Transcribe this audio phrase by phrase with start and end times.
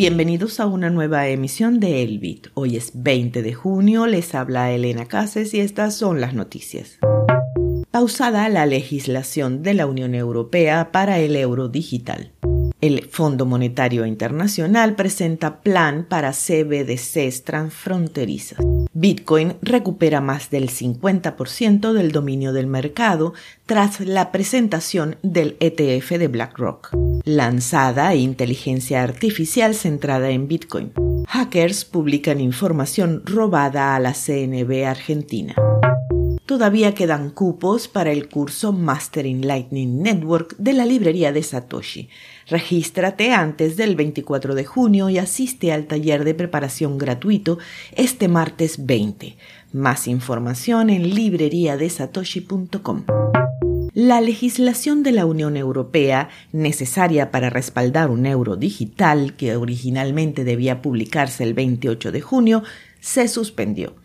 [0.00, 2.46] Bienvenidos a una nueva emisión de Elbit.
[2.54, 6.98] Hoy es 20 de junio, les habla Elena Cases y estas son las noticias.
[7.90, 12.32] Pausada la legislación de la Unión Europea para el euro digital.
[12.80, 18.58] El Fondo Monetario Internacional presenta plan para CBDCs transfronterizas.
[18.94, 23.34] Bitcoin recupera más del 50% del dominio del mercado
[23.66, 27.09] tras la presentación del ETF de BlackRock.
[27.32, 30.90] Lanzada inteligencia artificial centrada en Bitcoin.
[31.28, 35.54] Hackers publican información robada a la CNB Argentina.
[36.44, 42.08] Todavía quedan cupos para el curso Mastering Lightning Network de la librería de Satoshi.
[42.48, 47.58] Regístrate antes del 24 de junio y asiste al taller de preparación gratuito
[47.94, 49.36] este martes 20.
[49.72, 53.04] Más información en libreriadesatoshi.com.
[53.92, 60.80] La legislación de la Unión Europea, necesaria para respaldar un euro digital que originalmente debía
[60.80, 62.62] publicarse el 28 de junio,
[63.00, 63.96] se suspendió.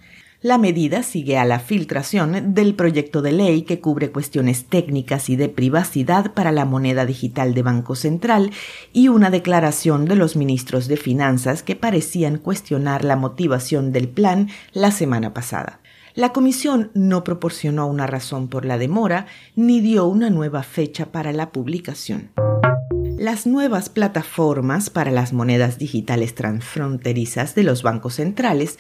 [0.42, 5.36] La medida sigue a la filtración del proyecto de ley que cubre cuestiones técnicas y
[5.36, 8.52] de privacidad para la moneda digital de Banco Central
[8.92, 14.50] y una declaración de los ministros de Finanzas que parecían cuestionar la motivación del plan
[14.74, 15.80] la semana pasada.
[16.16, 19.26] La Comisión no proporcionó una razón por la demora
[19.58, 22.32] ni dio una nueva fecha para la publicación.
[23.18, 28.80] Las nuevas plataformas para las monedas digitales transfronterizas de los bancos centrales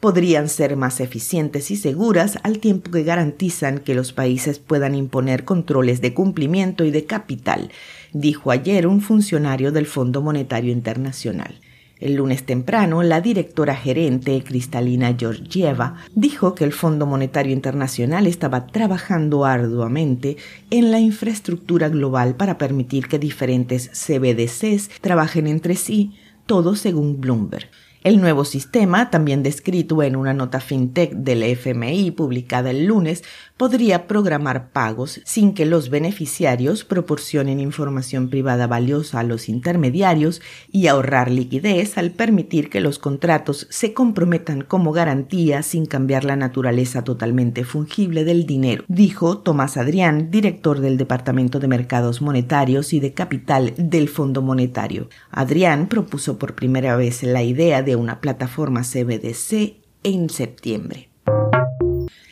[0.00, 5.44] podrían ser más eficientes y seguras al tiempo que garantizan que los países puedan imponer
[5.44, 7.70] controles de cumplimiento y de capital,
[8.12, 11.60] dijo ayer un funcionario del Fondo Monetario Internacional.
[12.02, 18.66] El lunes temprano, la directora gerente Cristalina Georgieva dijo que el Fondo Monetario Internacional estaba
[18.66, 20.36] trabajando arduamente
[20.70, 26.10] en la infraestructura global para permitir que diferentes CBDCs trabajen entre sí,
[26.44, 27.68] todo según Bloomberg.
[28.04, 33.22] El nuevo sistema, también descrito en una nota fintech del FMI publicada el lunes,
[33.56, 40.88] podría programar pagos sin que los beneficiarios proporcionen información privada valiosa a los intermediarios y
[40.88, 47.04] ahorrar liquidez al permitir que los contratos se comprometan como garantía sin cambiar la naturaleza
[47.04, 53.14] totalmente fungible del dinero, dijo Tomás Adrián, director del Departamento de Mercados Monetarios y de
[53.14, 55.08] Capital del Fondo Monetario.
[55.30, 61.08] Adrián propuso por primera vez la idea una plataforma CBDC en septiembre.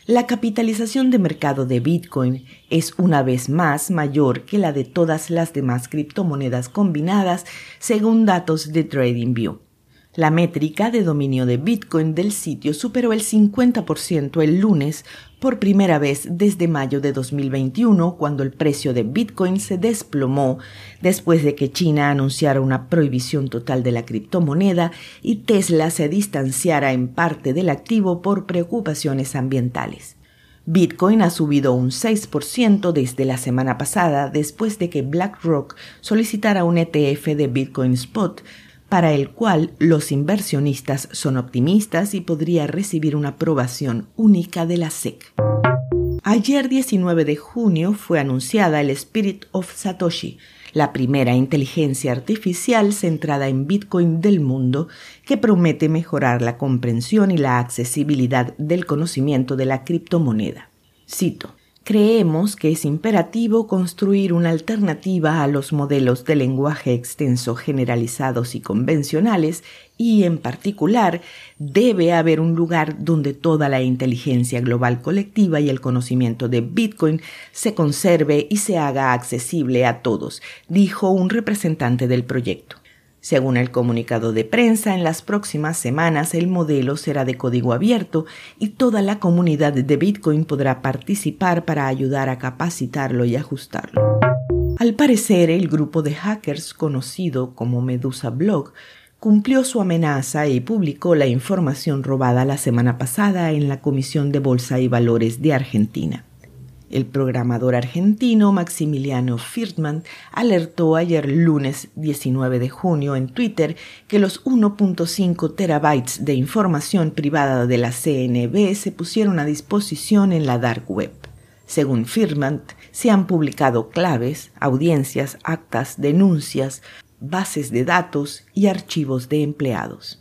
[0.05, 5.29] La capitalización de mercado de Bitcoin es una vez más mayor que la de todas
[5.29, 7.45] las demás criptomonedas combinadas,
[7.79, 9.59] según datos de TradingView.
[10.13, 15.05] La métrica de dominio de Bitcoin del sitio superó el 50% el lunes
[15.39, 20.57] por primera vez desde mayo de 2021, cuando el precio de Bitcoin se desplomó
[21.01, 26.91] después de que China anunciara una prohibición total de la criptomoneda y Tesla se distanciara
[26.91, 30.17] en parte del activo por preocupaciones ambientales.
[30.65, 36.77] Bitcoin ha subido un 6% desde la semana pasada después de que BlackRock solicitara un
[36.77, 38.43] ETF de Bitcoin Spot
[38.91, 44.89] para el cual los inversionistas son optimistas y podría recibir una aprobación única de la
[44.89, 45.33] SEC.
[46.23, 50.39] Ayer 19 de junio fue anunciada el Spirit of Satoshi,
[50.73, 54.89] la primera inteligencia artificial centrada en Bitcoin del mundo
[55.25, 60.69] que promete mejorar la comprensión y la accesibilidad del conocimiento de la criptomoneda.
[61.09, 68.53] Cito, Creemos que es imperativo construir una alternativa a los modelos de lenguaje extenso generalizados
[68.53, 69.63] y convencionales
[69.97, 71.21] y, en particular,
[71.57, 77.19] debe haber un lugar donde toda la inteligencia global colectiva y el conocimiento de Bitcoin
[77.51, 82.80] se conserve y se haga accesible a todos, dijo un representante del proyecto.
[83.21, 88.25] Según el comunicado de prensa, en las próximas semanas el modelo será de código abierto
[88.57, 94.19] y toda la comunidad de Bitcoin podrá participar para ayudar a capacitarlo y ajustarlo.
[94.79, 98.73] Al parecer, el grupo de hackers conocido como Medusa Blog
[99.19, 104.39] cumplió su amenaza y publicó la información robada la semana pasada en la Comisión de
[104.39, 106.25] Bolsa y Valores de Argentina.
[106.91, 110.03] El programador argentino Maximiliano Firtman
[110.33, 113.77] alertó ayer lunes 19 de junio en Twitter
[114.09, 120.45] que los 1.5 terabytes de información privada de la CNB se pusieron a disposición en
[120.45, 121.13] la dark web.
[121.65, 126.81] Según Firtman, se han publicado claves, audiencias, actas, denuncias,
[127.21, 130.19] bases de datos y archivos de empleados.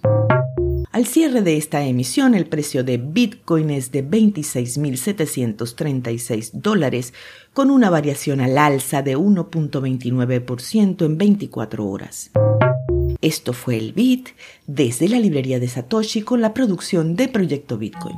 [0.92, 7.14] Al cierre de esta emisión, el precio de Bitcoin es de 26.736 dólares,
[7.52, 12.32] con una variación al alza de 1.29% en 24 horas.
[13.20, 14.30] Esto fue el Bit
[14.66, 18.16] desde la librería de Satoshi con la producción de Proyecto Bitcoin.